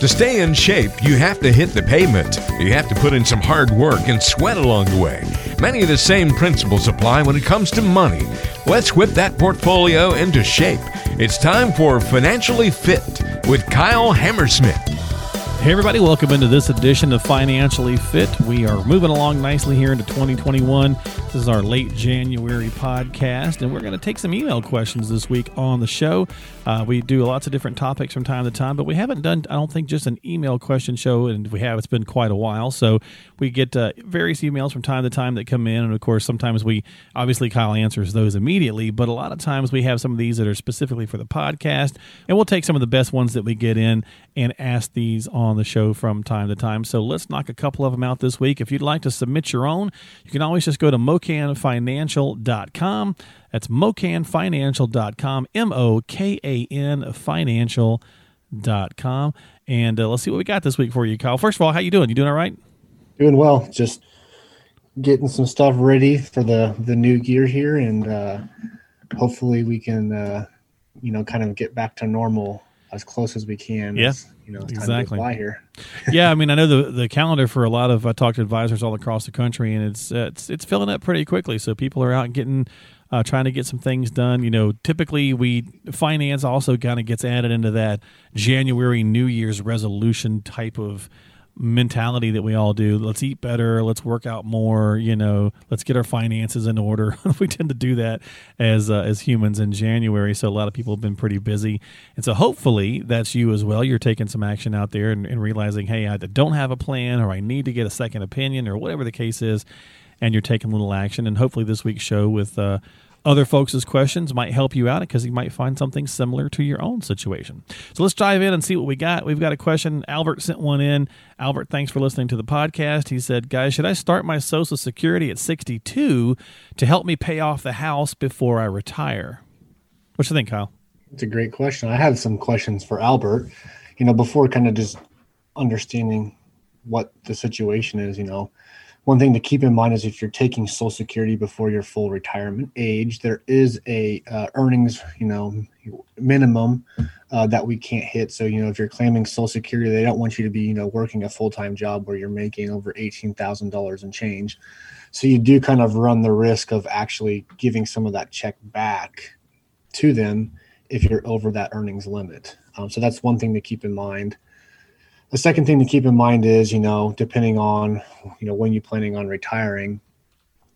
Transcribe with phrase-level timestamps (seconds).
[0.00, 2.38] To stay in shape, you have to hit the pavement.
[2.60, 5.24] You have to put in some hard work and sweat along the way.
[5.58, 8.22] Many of the same principles apply when it comes to money.
[8.66, 10.80] Let's whip that portfolio into shape.
[11.18, 14.76] It's time for Financially Fit with Kyle Hammerschmidt.
[15.60, 18.28] Hey, everybody, welcome into this edition of Financially Fit.
[18.42, 20.94] We are moving along nicely here into 2021.
[21.26, 25.28] This is our late January podcast, and we're going to take some email questions this
[25.28, 26.28] week on the show.
[26.64, 29.44] Uh, we do lots of different topics from time to time, but we haven't done,
[29.50, 32.36] I don't think, just an email question show, and we have, it's been quite a
[32.36, 32.70] while.
[32.70, 33.00] So
[33.38, 36.24] we get uh, various emails from time to time that come in, and of course,
[36.24, 36.84] sometimes we
[37.14, 40.38] obviously Kyle answers those immediately, but a lot of times we have some of these
[40.38, 41.96] that are specifically for the podcast,
[42.28, 44.04] and we'll take some of the best ones that we get in
[44.36, 46.84] and ask these on the show from time to time.
[46.84, 48.60] So let's knock a couple of them out this week.
[48.60, 49.90] If you'd like to submit your own,
[50.24, 53.16] you can always just go to mokanfinancial.com.
[53.52, 58.04] That's mokanfinancial.com, M O K A N financial.com.
[59.68, 61.38] And uh, let's see what we got this week for you, Kyle.
[61.38, 62.08] First of all, how you doing?
[62.08, 62.56] You doing all right?
[63.18, 63.68] Doing well.
[63.72, 64.04] Just
[65.00, 68.38] getting some stuff ready for the the new gear here and uh
[69.18, 70.46] hopefully we can uh
[71.02, 72.62] you know kind of get back to normal
[72.92, 73.96] as close as we can.
[73.96, 75.18] Yeah, as, you know, exactly.
[75.34, 75.62] Here.
[76.12, 78.42] yeah, I mean, I know the the calendar for a lot of I talked to
[78.42, 81.58] advisors all across the country, and it's uh, it's it's filling up pretty quickly.
[81.58, 82.66] So people are out getting.
[83.08, 84.42] Uh, trying to get some things done.
[84.42, 88.00] You know, typically we finance also kind of gets added into that
[88.34, 91.08] January New Year's resolution type of
[91.58, 92.98] mentality that we all do.
[92.98, 93.82] Let's eat better.
[93.82, 94.96] Let's work out more.
[94.96, 97.16] You know, let's get our finances in order.
[97.38, 98.20] we tend to do that
[98.58, 100.34] as uh, as humans in January.
[100.34, 101.80] So a lot of people have been pretty busy,
[102.14, 103.82] and so hopefully that's you as well.
[103.82, 107.20] You're taking some action out there and, and realizing, hey, I don't have a plan,
[107.20, 109.64] or I need to get a second opinion, or whatever the case is,
[110.20, 111.26] and you're taking a little action.
[111.26, 112.78] And hopefully this week's show with uh,
[113.26, 116.80] other folks' questions might help you out because you might find something similar to your
[116.80, 117.64] own situation.
[117.92, 119.26] So let's dive in and see what we got.
[119.26, 120.04] We've got a question.
[120.06, 121.08] Albert sent one in.
[121.38, 123.08] Albert, thanks for listening to the podcast.
[123.08, 126.36] He said, Guys, should I start my Social Security at 62
[126.76, 129.42] to help me pay off the house before I retire?
[130.14, 130.72] What you think, Kyle?
[131.12, 131.88] It's a great question.
[131.88, 133.50] I have some questions for Albert.
[133.98, 134.98] You know, before kind of just
[135.56, 136.36] understanding
[136.88, 138.50] what the situation is, you know,
[139.04, 142.10] one thing to keep in mind is if you're taking Social Security before your full
[142.10, 145.64] retirement age, there is a uh, earnings, you know,
[146.18, 146.84] minimum
[147.30, 148.32] uh, that we can't hit.
[148.32, 150.74] So, you know, if you're claiming Social Security, they don't want you to be, you
[150.74, 154.58] know, working a full time job where you're making over eighteen thousand dollars and change.
[155.12, 158.56] So you do kind of run the risk of actually giving some of that check
[158.60, 159.38] back
[159.92, 160.52] to them
[160.90, 162.58] if you're over that earnings limit.
[162.76, 164.36] Um, so that's one thing to keep in mind
[165.36, 168.00] the second thing to keep in mind is you know depending on
[168.40, 170.00] you know when you're planning on retiring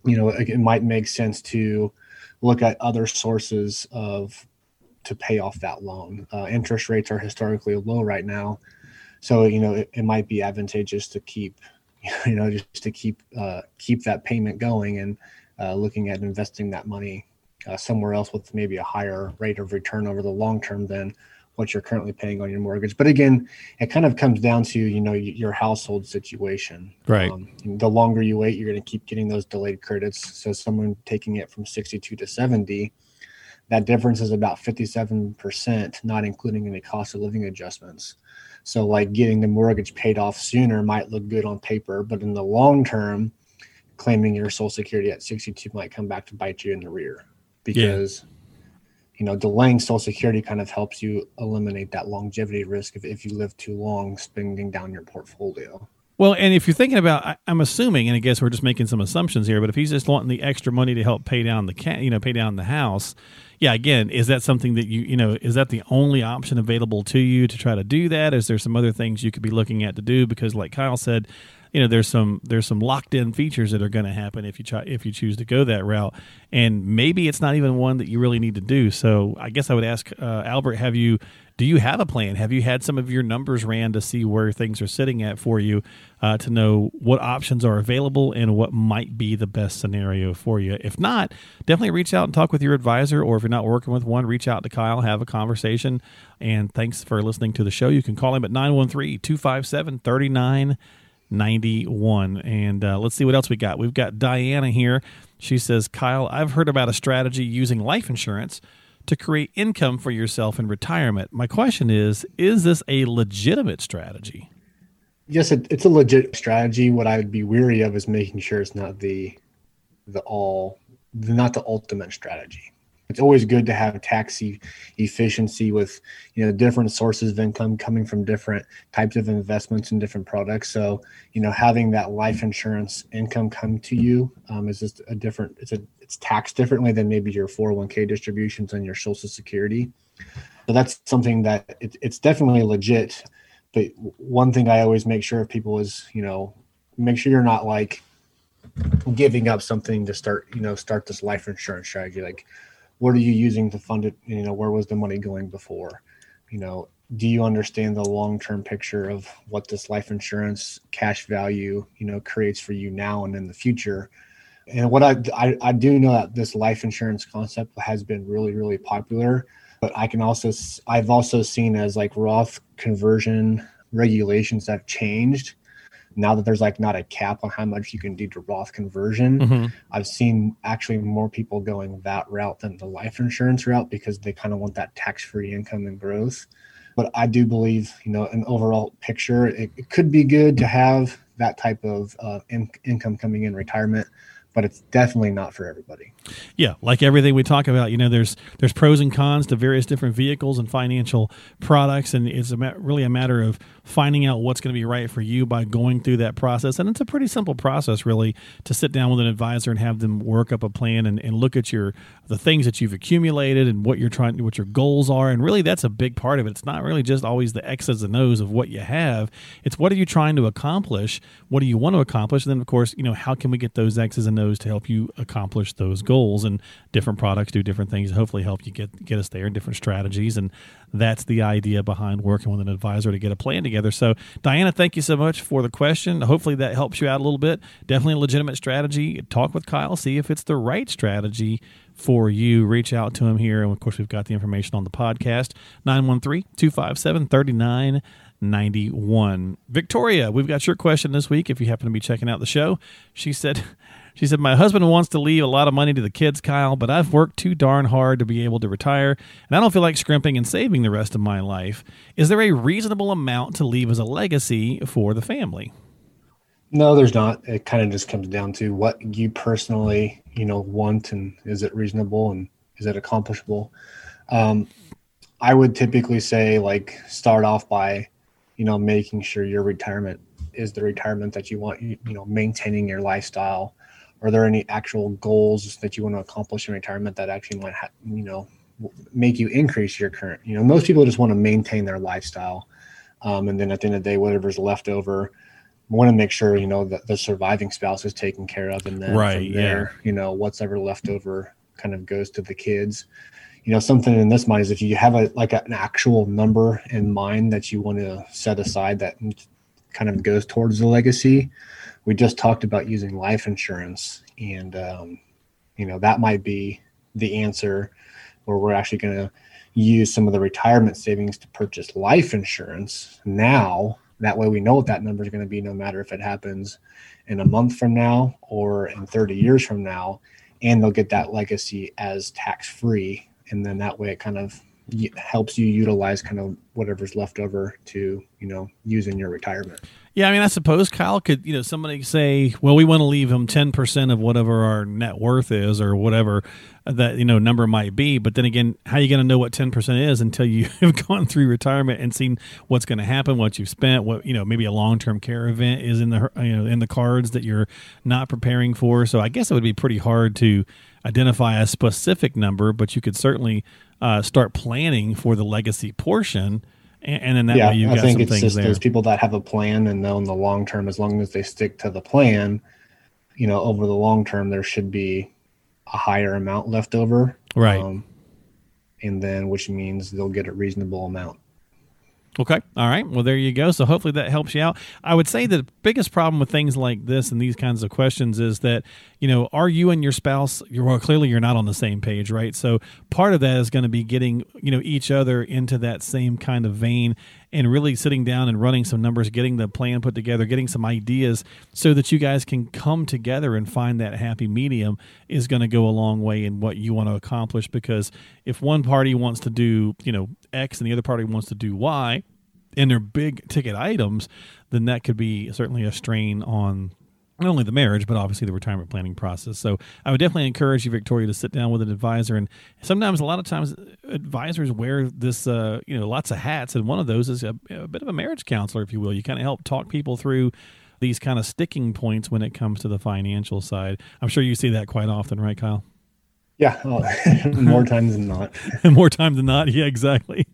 [0.05, 1.91] you know it, it might make sense to
[2.43, 4.47] look at other sources of
[5.03, 6.27] to pay off that loan.
[6.31, 8.59] Uh, interest rates are historically low right now.
[9.21, 11.59] So you know it, it might be advantageous to keep
[12.27, 15.17] you know just to keep uh, keep that payment going and
[15.59, 17.25] uh, looking at investing that money
[17.67, 21.15] uh, somewhere else with maybe a higher rate of return over the long term than
[21.61, 22.97] what you're currently paying on your mortgage.
[22.97, 23.47] But again,
[23.81, 26.91] it kind of comes down to you know your household situation.
[27.07, 27.31] Right.
[27.31, 30.39] Um, the longer you wait, you're going to keep getting those delayed credits.
[30.39, 32.91] So someone taking it from 62 to 70,
[33.69, 38.15] that difference is about 57%, not including any cost of living adjustments.
[38.65, 42.33] So like getting the mortgage paid off sooner might look good on paper, but in
[42.33, 43.33] the long term,
[43.99, 47.27] claiming your Social Security at 62 might come back to bite you in the rear
[47.65, 48.21] because.
[48.23, 48.31] Yeah
[49.21, 53.27] you know, delaying Social Security kind of helps you eliminate that longevity risk if, if
[53.27, 55.87] you live too long spending down your portfolio.
[56.17, 58.99] Well, and if you're thinking about, I'm assuming, and I guess we're just making some
[58.99, 61.75] assumptions here, but if he's just wanting the extra money to help pay down the
[61.75, 63.15] cat, you know, pay down the house,
[63.59, 67.05] yeah, again, is that something that you, you know, is that the only option available
[67.05, 68.33] to you to try to do that?
[68.33, 70.27] Is there some other things you could be looking at to do?
[70.27, 71.29] Because, like Kyle said,
[71.73, 74.59] you know there's some there's some locked in features that are going to happen if
[74.59, 76.15] you try if you choose to go that route.
[76.53, 78.91] And maybe it's not even one that you really need to do.
[78.91, 81.19] So i guess i would ask uh, albert have you
[81.61, 82.37] do you have a plan?
[82.37, 85.39] Have you had some of your numbers ran to see where things are sitting at
[85.39, 85.83] for you
[86.23, 90.59] uh, to know what options are available and what might be the best scenario for
[90.59, 90.79] you?
[90.81, 91.35] If not
[91.67, 94.25] definitely reach out and talk with your advisor or if you're not working with one
[94.25, 96.01] reach out to kyle have a conversation.
[96.41, 97.91] And thanks for listening to the show.
[97.91, 100.79] You can call him at 913 257 39
[101.31, 102.39] 91.
[102.39, 103.79] And uh, let's see what else we got.
[103.79, 105.03] We've got Diana here.
[105.39, 108.61] She says, Kyle, I've heard about a strategy using life insurance
[109.07, 111.33] to create income for yourself in retirement.
[111.33, 114.51] My question is Is this a legitimate strategy?
[115.27, 116.91] Yes, it, it's a legit strategy.
[116.91, 119.39] What I would be weary of is making sure it's not the
[120.07, 120.79] the all
[121.15, 122.73] the, not the ultimate strategy.
[123.11, 124.61] It's always good to have tax e-
[124.97, 126.01] efficiency with
[126.35, 130.71] you know different sources of income coming from different types of investments and different products.
[130.71, 131.03] So
[131.33, 135.57] you know having that life insurance income come to you um, is just a different
[135.61, 139.91] it's a it's taxed differently than maybe your 401k distributions and your social security.
[140.67, 143.25] So that's something that it, it's definitely legit.
[143.75, 146.55] But one thing i always make sure of people is you know
[146.97, 148.03] make sure you're not like
[149.15, 152.23] giving up something to start you know start this life insurance strategy.
[152.23, 152.47] Like
[153.01, 154.15] what are you using to fund it?
[154.25, 156.03] You know where was the money going before?
[156.51, 161.85] You know do you understand the long-term picture of what this life insurance cash value
[161.97, 164.11] you know creates for you now and in the future?
[164.69, 168.53] And what I, I, I do know that this life insurance concept has been really
[168.53, 169.47] really popular
[169.81, 170.53] but i can also
[170.87, 175.55] i've also seen as like roth conversion regulations have changed
[176.17, 178.73] now that there's like not a cap on how much you can do to Roth
[178.73, 179.67] conversion, mm-hmm.
[179.93, 184.33] I've seen actually more people going that route than the life insurance route because they
[184.33, 186.47] kind of want that tax free income and growth.
[186.97, 190.67] But I do believe, you know, an overall picture, it, it could be good to
[190.67, 194.09] have that type of uh, in- income coming in retirement
[194.53, 196.13] but it's definitely not for everybody.
[196.57, 199.87] Yeah, like everything we talk about, you know, there's there's pros and cons to various
[199.87, 201.31] different vehicles and financial
[201.61, 204.85] products, and it's a ma- really a matter of finding out what's going to be
[204.85, 206.79] right for you by going through that process.
[206.79, 210.01] And it's a pretty simple process, really, to sit down with an advisor and have
[210.01, 211.95] them work up a plan and, and look at your
[212.27, 215.63] the things that you've accumulated and what you're trying, what your goals are, and really
[215.63, 216.51] that's a big part of it.
[216.51, 219.31] It's not really just always the X's and O's of what you have.
[219.65, 221.21] It's what are you trying to accomplish?
[221.49, 222.45] What do you want to accomplish?
[222.45, 224.69] And then, of course, you know, how can we get those X's and O's to
[224.69, 226.45] help you accomplish those goals?
[226.45, 226.61] And
[226.93, 228.11] different products do different things.
[228.11, 229.49] Hopefully, help you get get us there.
[229.51, 230.51] Different strategies, and
[230.93, 233.91] that's the idea behind working with an advisor to get a plan together.
[233.91, 236.23] So, Diana, thank you so much for the question.
[236.23, 237.61] Hopefully, that helps you out a little bit.
[237.87, 239.23] Definitely a legitimate strategy.
[239.31, 241.61] Talk with Kyle, see if it's the right strategy
[242.01, 242.65] for you.
[242.67, 243.63] Reach out to him here.
[243.63, 245.55] And of course, we've got the information on the podcast
[245.85, 249.57] 913 257 3991.
[249.69, 252.47] Victoria, we've got your question this week if you happen to be checking out the
[252.47, 252.79] show.
[253.13, 253.63] She said,
[254.15, 256.77] she said, My husband wants to leave a lot of money to the kids, Kyle,
[256.77, 259.17] but I've worked too darn hard to be able to retire,
[259.49, 261.85] and I don't feel like scrimping and saving the rest of my life.
[262.17, 265.73] Is there a reasonable amount to leave as a legacy for the family?
[266.73, 267.47] No, there's not.
[267.49, 271.63] It kind of just comes down to what you personally, you know, want and is
[271.63, 273.73] it reasonable and is it accomplishable?
[274.31, 274.69] Um,
[275.41, 278.09] I would typically say like start off by,
[278.57, 280.21] you know, making sure your retirement
[280.53, 283.75] is the retirement that you want, you, you know, maintaining your lifestyle,
[284.23, 287.75] are there any actual goals that you want to accomplish in retirement that actually might
[287.75, 288.47] have you know
[289.13, 292.69] make you increase your current you know most people just want to maintain their lifestyle
[293.23, 295.33] um, and then at the end of the day whatever's left over
[295.89, 299.03] want to make sure you know that the surviving spouse is taken care of and
[299.03, 300.01] then right from there yeah.
[300.05, 303.07] you know what's ever left over kind of goes to the kids
[303.65, 306.83] you know something in this mind is if you have a like an actual number
[306.91, 309.17] in mind that you want to set aside that
[309.93, 311.51] kind of goes towards the legacy
[312.11, 315.21] we just talked about using life insurance, and um,
[315.77, 316.81] you know that might be
[317.15, 317.93] the answer,
[318.47, 319.31] where we're actually going to
[319.75, 323.97] use some of the retirement savings to purchase life insurance now.
[324.19, 326.21] That way, we know what that number is going to be, no matter if it
[326.21, 326.81] happens
[327.29, 330.21] in a month from now or in 30 years from now,
[330.63, 334.61] and they'll get that legacy as tax free, and then that way it kind of
[335.15, 339.81] helps you utilize kind of whatever's left over to you know use in your retirement.
[340.13, 343.05] Yeah, I mean, I suppose Kyle could, you know, somebody say, well, we want to
[343.05, 346.43] leave him 10% of whatever our net worth is or whatever
[346.85, 348.19] that, you know, number might be.
[348.19, 351.07] But then again, how are you going to know what 10% is until you have
[351.07, 354.45] gone through retirement and seen what's going to happen, what you've spent, what, you know,
[354.45, 357.45] maybe a long term care event is in the, you know, in the cards that
[357.45, 357.69] you're
[358.05, 359.07] not preparing for.
[359.07, 360.65] So I guess it would be pretty hard to
[361.07, 363.65] identify a specific number, but you could certainly
[364.03, 366.65] uh, start planning for the legacy portion
[367.03, 368.65] and, and then that yeah, way you I think it's just there.
[368.65, 371.33] those people that have a plan and know in the long term, as long as
[371.33, 372.61] they stick to the plan,
[373.37, 375.33] you know, over the long term, there should be
[375.93, 377.81] a higher amount left over, right?
[377.81, 378.05] Um,
[379.03, 381.39] and then which means they'll get a reasonable amount
[382.41, 382.59] Okay.
[382.75, 383.07] All right.
[383.07, 383.71] Well, there you go.
[383.71, 384.79] So hopefully that helps you out.
[385.05, 388.41] I would say the biggest problem with things like this and these kinds of questions
[388.41, 388.83] is that,
[389.19, 392.01] you know, are you and your spouse, you're, well, clearly you're not on the same
[392.01, 392.55] page, right?
[392.55, 392.79] So
[393.11, 396.39] part of that is going to be getting, you know, each other into that same
[396.39, 397.15] kind of vein
[397.53, 400.85] and really sitting down and running some numbers, getting the plan put together, getting some
[400.85, 401.45] ideas
[401.75, 404.97] so that you guys can come together and find that happy medium
[405.29, 407.69] is going to go a long way in what you want to accomplish.
[407.69, 408.11] Because
[408.45, 411.55] if one party wants to do, you know, X and the other party wants to
[411.55, 412.23] do Y,
[412.77, 414.29] and they're big ticket items,
[414.71, 416.93] then that could be certainly a strain on
[417.41, 419.59] not only the marriage, but obviously the retirement planning process.
[419.59, 422.37] So I would definitely encourage you, Victoria, to sit down with an advisor.
[422.37, 422.49] And
[422.83, 423.75] sometimes, a lot of times,
[424.05, 427.55] advisors wear this, uh, you know, lots of hats, and one of those is a,
[427.71, 429.13] a bit of a marriage counselor, if you will.
[429.13, 430.53] You kind of help talk people through
[431.01, 434.03] these kind of sticking points when it comes to the financial side.
[434.21, 435.83] I'm sure you see that quite often, right, Kyle?
[436.61, 437.03] Yeah, oh,
[437.55, 438.55] more times than not.
[438.85, 439.69] more times than not.
[439.69, 440.47] Yeah, exactly.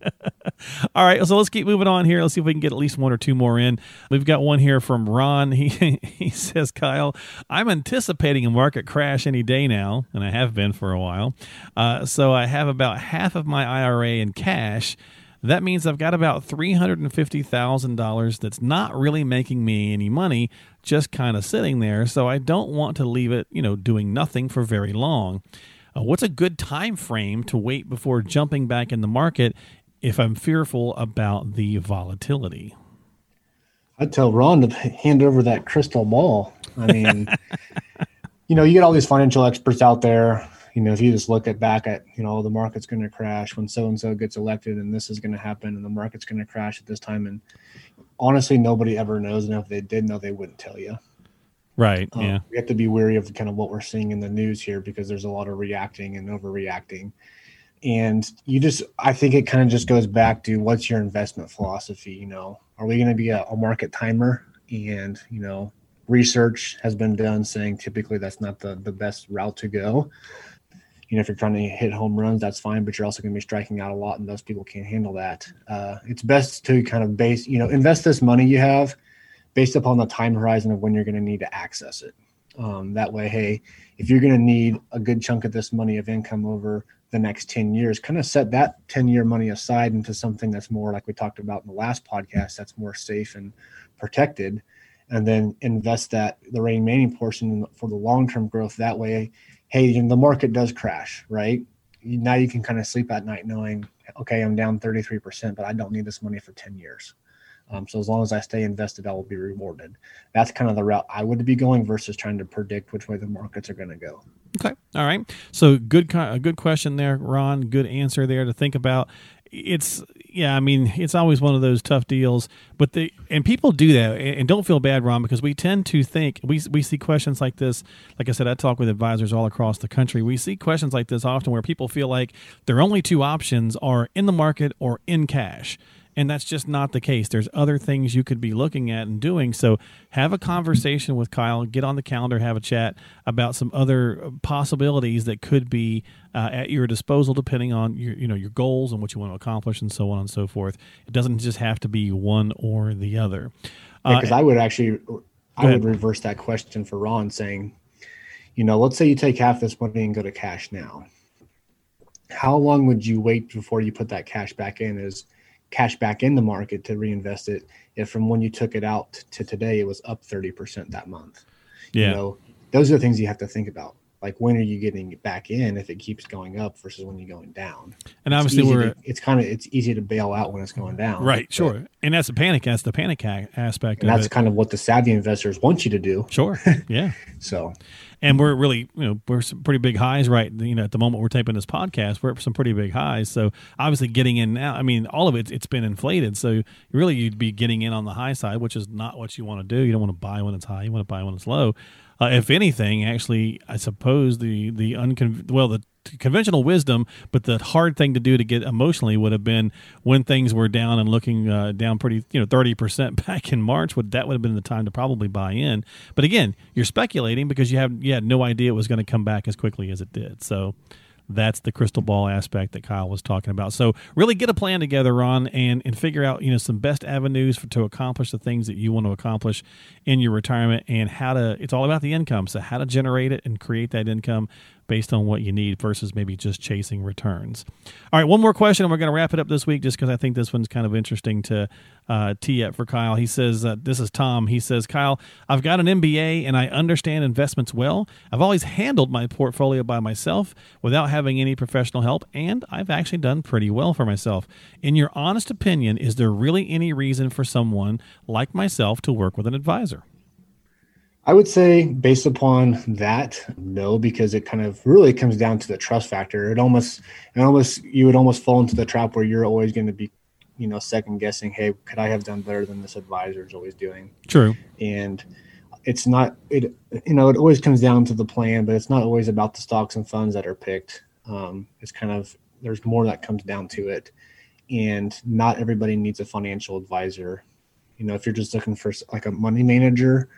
[0.94, 2.22] All right, so let's keep moving on here.
[2.22, 3.80] Let's see if we can get at least one or two more in.
[4.08, 5.50] We've got one here from Ron.
[5.50, 7.12] He he says, "Kyle,
[7.50, 11.34] I'm anticipating a market crash any day now, and I have been for a while.
[11.76, 14.96] Uh, so I have about half of my IRA in cash."
[15.42, 20.50] That means I've got about $350,000 that's not really making me any money,
[20.82, 22.06] just kind of sitting there.
[22.06, 25.42] So I don't want to leave it, you know, doing nothing for very long.
[25.96, 29.56] Uh, what's a good time frame to wait before jumping back in the market
[30.02, 32.74] if I'm fearful about the volatility?
[33.98, 36.52] I'd tell Ron to hand over that crystal ball.
[36.76, 37.28] I mean,
[38.48, 40.46] you know, you get all these financial experts out there.
[40.74, 43.08] You know, if you just look at back at, you know, the market's going to
[43.08, 45.88] crash when so and so gets elected and this is going to happen and the
[45.88, 47.26] market's going to crash at this time.
[47.26, 47.40] And
[48.20, 49.46] honestly, nobody ever knows.
[49.46, 50.98] And if they did know, they wouldn't tell you.
[51.76, 52.08] Right.
[52.12, 52.38] Um, yeah.
[52.50, 54.80] We have to be wary of kind of what we're seeing in the news here
[54.80, 57.12] because there's a lot of reacting and overreacting.
[57.82, 61.50] And you just, I think it kind of just goes back to what's your investment
[61.50, 62.12] philosophy?
[62.12, 64.46] You know, are we going to be a, a market timer?
[64.70, 65.72] And, you know,
[66.08, 70.10] research has been done saying typically that's not the, the best route to go.
[71.08, 73.32] You know, if you're trying to hit home runs, that's fine, but you're also going
[73.32, 75.46] to be striking out a lot, and most people can't handle that.
[75.68, 78.96] Uh, it's best to kind of base, you know, invest this money you have
[79.56, 82.14] based upon the time horizon of when you're going to need to access it.
[82.58, 83.62] Um, that way, hey,
[83.96, 87.18] if you're going to need a good chunk of this money of income over the
[87.18, 90.92] next 10 years, kind of set that 10 year money aside into something that's more
[90.92, 93.54] like we talked about in the last podcast, that's more safe and
[93.98, 94.62] protected.
[95.08, 98.76] And then invest that the remaining portion for the long term growth.
[98.76, 99.30] That way,
[99.68, 101.62] hey, the market does crash, right?
[102.04, 103.88] Now you can kind of sleep at night knowing,
[104.20, 107.14] okay, I'm down 33%, but I don't need this money for 10 years.
[107.70, 109.96] Um, so as long as I stay invested, I will be rewarded.
[110.34, 113.16] That's kind of the route I would be going versus trying to predict which way
[113.16, 114.22] the markets are going to go.
[114.60, 115.20] Okay, all right.
[115.52, 117.62] So good, a good question there, Ron.
[117.62, 119.08] Good answer there to think about.
[119.52, 123.72] It's yeah, I mean, it's always one of those tough deals, but the and people
[123.72, 126.98] do that, and don't feel bad, Ron, because we tend to think we we see
[126.98, 127.82] questions like this.
[128.18, 130.20] Like I said, I talk with advisors all across the country.
[130.20, 132.32] We see questions like this often where people feel like
[132.66, 135.78] their only two options are in the market or in cash
[136.16, 137.28] and that's just not the case.
[137.28, 139.52] There's other things you could be looking at and doing.
[139.52, 139.78] So
[140.10, 141.64] have a conversation with Kyle.
[141.66, 142.96] Get on the calendar, have a chat
[143.26, 146.02] about some other possibilities that could be
[146.34, 149.32] uh, at your disposal, depending on your you know your goals and what you want
[149.32, 150.78] to accomplish, and so on and so forth.
[151.06, 153.52] It doesn't just have to be one or the other.
[154.02, 155.00] Because uh, I would actually,
[155.56, 157.74] I would reverse that question for Ron, saying,
[158.54, 161.06] you know, let's say you take half this money and go to cash now.
[162.30, 164.98] How long would you wait before you put that cash back in?
[164.98, 165.26] Is
[165.70, 167.64] cash back in the market to reinvest it.
[167.96, 171.44] If from when you took it out to today it was up 30% that month.
[171.92, 172.08] Yeah.
[172.08, 172.38] you know
[172.72, 175.50] those are the things you have to think about like when are you getting back
[175.50, 177.94] in if it keeps going up versus when you're going down?
[178.24, 180.72] And obviously it's we're to, it's kind of it's easy to bail out when it's
[180.72, 181.86] going down right sure.
[182.02, 184.30] And that's the panic that's the panic aspect and that's it.
[184.30, 186.26] kind of what the savvy investors want you to do.
[186.30, 187.12] Sure yeah.
[187.38, 187.72] So.
[188.22, 190.98] And we're really you know we're some pretty big highs right you know at the
[190.98, 193.28] moment we're taping this podcast we're at some pretty big highs.
[193.28, 196.36] So obviously getting in now i mean all of it it's been inflated.
[196.36, 199.44] So really you'd be getting in on the high side which is not what you
[199.44, 199.82] want to do.
[199.82, 201.74] You don't want to buy when it's high you want to buy when it's low
[202.20, 205.82] uh, if anything actually i suppose the the uncon well the
[206.18, 210.24] conventional wisdom, but the hard thing to do to get emotionally would have been when
[210.24, 213.96] things were down and looking uh, down pretty, you know, thirty percent back in March.
[213.96, 215.84] Would that would have been the time to probably buy in?
[216.14, 219.10] But again, you're speculating because you have you had no idea it was going to
[219.10, 220.42] come back as quickly as it did.
[220.42, 220.74] So
[221.28, 223.72] that's the crystal ball aspect that Kyle was talking about.
[223.72, 227.04] So really get a plan together, Ron, and and figure out you know some best
[227.04, 229.62] avenues for, to accomplish the things that you want to accomplish
[230.04, 231.56] in your retirement and how to.
[231.60, 232.46] It's all about the income.
[232.46, 234.48] So how to generate it and create that income
[234.86, 237.64] based on what you need versus maybe just chasing returns.
[238.12, 239.96] All right, one more question, and we're going to wrap it up this week just
[239.96, 241.68] because I think this one's kind of interesting to
[242.08, 243.16] uh, tee up for Kyle.
[243.16, 244.46] He says, uh, This is Tom.
[244.46, 248.08] He says, Kyle, I've got an MBA and I understand investments well.
[248.32, 253.18] I've always handled my portfolio by myself without having any professional help, and I've actually
[253.18, 254.46] done pretty well for myself.
[254.82, 259.36] In your honest opinion, is there really any reason for someone like myself to work
[259.36, 260.04] with an advisor?
[261.28, 265.68] I would say, based upon that, no, because it kind of really comes down to
[265.68, 266.52] the trust factor.
[266.52, 267.00] It almost,
[267.34, 270.12] it almost, you would almost fall into the trap where you're always going to be,
[270.56, 271.50] you know, second guessing.
[271.50, 274.10] Hey, could I have done better than this advisor is always doing?
[274.28, 274.54] True.
[274.80, 275.24] And
[275.86, 276.74] it's not it
[277.06, 279.60] you know it always comes down to the plan but it's not always about the
[279.60, 283.68] stocks and funds that are picked um, it's kind of there's more that comes down
[283.68, 284.10] to it
[284.68, 287.44] and not everybody needs a financial advisor
[287.96, 290.28] you know if you're just looking for like a money manager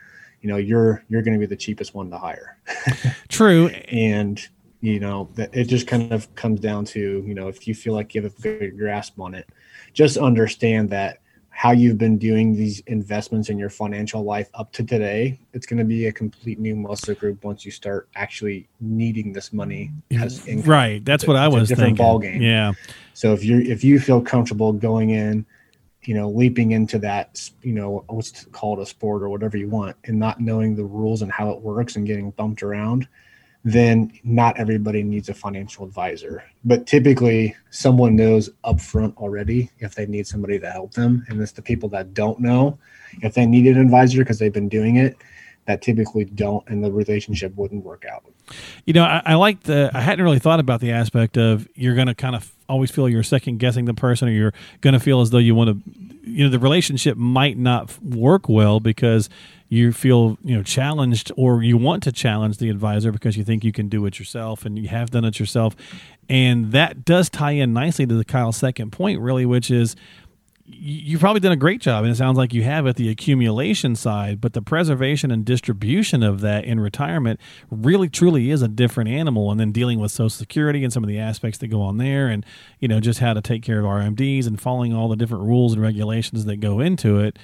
[0.41, 2.57] you know you're you're going to be the cheapest one to hire
[3.29, 4.47] true and
[4.81, 7.93] you know that it just kind of comes down to you know if you feel
[7.93, 9.47] like you have a good grasp on it
[9.93, 11.19] just understand that
[11.59, 15.77] how you've been doing these investments in your financial life up to today, it's going
[15.77, 20.47] to be a complete new muscle group once you start actually needing this money as
[20.47, 20.71] income.
[20.71, 21.03] Right.
[21.03, 22.05] That's it's what a, I was different thinking.
[22.05, 22.41] Ball game.
[22.41, 22.71] Yeah.
[23.13, 25.45] So if you if you feel comfortable going in,
[26.03, 29.95] you know, leaping into that, you know, what's called a sport or whatever you want,
[30.05, 33.07] and not knowing the rules and how it works and getting bumped around,
[33.65, 36.43] then not everybody needs a financial advisor.
[36.63, 41.25] But typically, someone knows upfront already if they need somebody to help them.
[41.27, 42.79] And it's the people that don't know
[43.21, 45.17] if they need an advisor because they've been doing it
[45.69, 48.23] that typically don't, and the relationship wouldn't work out.
[48.85, 51.93] You know, I, I like the, I hadn't really thought about the aspect of you're
[51.93, 54.99] going to kind of always feel you're second guessing the person or you're going to
[54.99, 59.29] feel as though you want to, you know, the relationship might not work well because
[59.67, 63.63] you feel you know challenged or you want to challenge the advisor because you think
[63.63, 65.75] you can do it yourself and you have done it yourself
[66.27, 69.95] and that does tie in nicely to the Kyle's second point really which is
[70.71, 73.95] you've probably done a great job and it sounds like you have at the accumulation
[73.95, 77.39] side but the preservation and distribution of that in retirement
[77.71, 81.07] really truly is a different animal and then dealing with social security and some of
[81.07, 82.45] the aspects that go on there and
[82.79, 85.73] you know just how to take care of rmds and following all the different rules
[85.73, 87.37] and regulations that go into it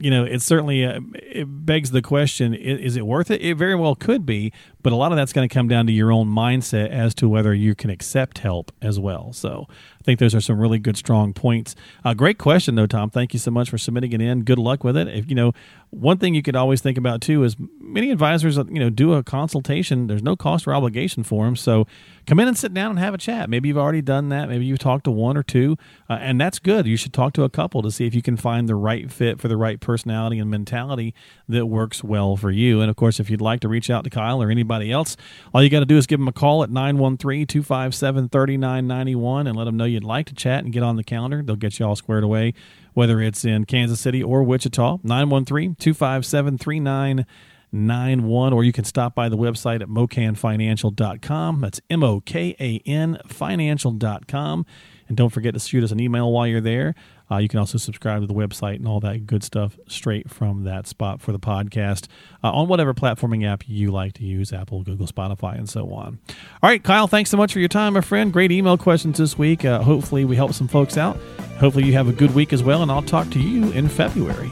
[0.00, 3.42] you know, it certainly uh, it begs the question: is, is, it worth it?
[3.42, 5.92] It very well could be, but a lot of that's going to come down to
[5.92, 9.32] your own mindset as to whether you can accept help as well.
[9.32, 9.66] So,
[10.00, 11.74] I think those are some really good, strong points.
[12.04, 13.10] Uh, great question, though, Tom.
[13.10, 14.42] Thank you so much for submitting it in.
[14.42, 15.08] Good luck with it.
[15.08, 15.52] If you know,
[15.90, 19.22] one thing you could always think about too is many advisors, you know, do a
[19.22, 20.06] consultation.
[20.06, 21.86] There's no cost or obligation for them, so
[22.26, 23.50] come in and sit down and have a chat.
[23.50, 24.48] Maybe you've already done that.
[24.48, 25.76] Maybe you've talked to one or two,
[26.08, 26.86] uh, and that's good.
[26.86, 29.40] You should talk to a couple to see if you can find the right fit
[29.40, 31.14] for the right personality and mentality
[31.48, 32.80] that works well for you.
[32.80, 35.16] And of course, if you'd like to reach out to Kyle or anybody else,
[35.52, 39.56] all you got to do is give them a call at 913 257 3991 and
[39.56, 41.42] let them know you'd like to chat and get on the calendar.
[41.42, 42.54] They'll get you all squared away,
[42.94, 44.98] whether it's in Kansas City or Wichita.
[45.02, 51.60] 913 257 3991 or you can stop by the website at mokanfinancial.com.
[51.60, 54.66] That's M O K A N financial.com.
[55.08, 56.94] And don't forget to shoot us an email while you're there.
[57.30, 60.64] Uh, you can also subscribe to the website and all that good stuff straight from
[60.64, 62.06] that spot for the podcast
[62.42, 66.18] uh, on whatever platforming app you like to use Apple, Google, Spotify, and so on.
[66.62, 68.32] All right, Kyle, thanks so much for your time, my friend.
[68.32, 69.64] Great email questions this week.
[69.64, 71.16] Uh, hopefully, we help some folks out.
[71.58, 74.50] Hopefully, you have a good week as well, and I'll talk to you in February.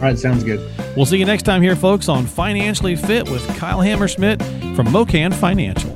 [0.00, 0.60] All right, sounds good.
[0.96, 4.40] We'll see you next time here, folks, on Financially Fit with Kyle Hammerschmidt
[4.74, 5.89] from Mokan Financial.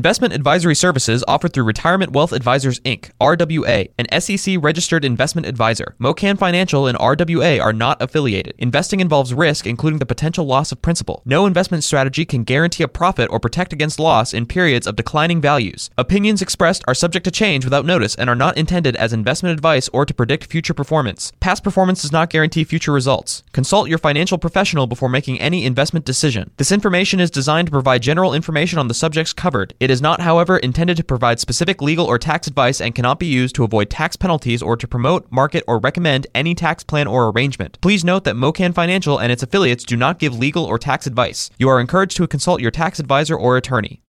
[0.00, 5.94] Investment advisory services offered through Retirement Wealth Advisors Inc., RWA, an SEC registered investment advisor.
[6.00, 8.54] Mokan Financial and RWA are not affiliated.
[8.56, 11.20] Investing involves risk, including the potential loss of principal.
[11.26, 15.38] No investment strategy can guarantee a profit or protect against loss in periods of declining
[15.38, 15.90] values.
[15.98, 19.90] Opinions expressed are subject to change without notice and are not intended as investment advice
[19.92, 21.30] or to predict future performance.
[21.40, 23.42] Past performance does not guarantee future results.
[23.52, 26.52] Consult your financial professional before making any investment decision.
[26.56, 29.74] This information is designed to provide general information on the subjects covered.
[29.78, 33.26] It is not, however, intended to provide specific legal or tax advice and cannot be
[33.26, 37.28] used to avoid tax penalties or to promote, market, or recommend any tax plan or
[37.28, 37.78] arrangement.
[37.80, 41.50] Please note that Mokan Financial and its affiliates do not give legal or tax advice.
[41.58, 44.02] You are encouraged to consult your tax advisor or attorney.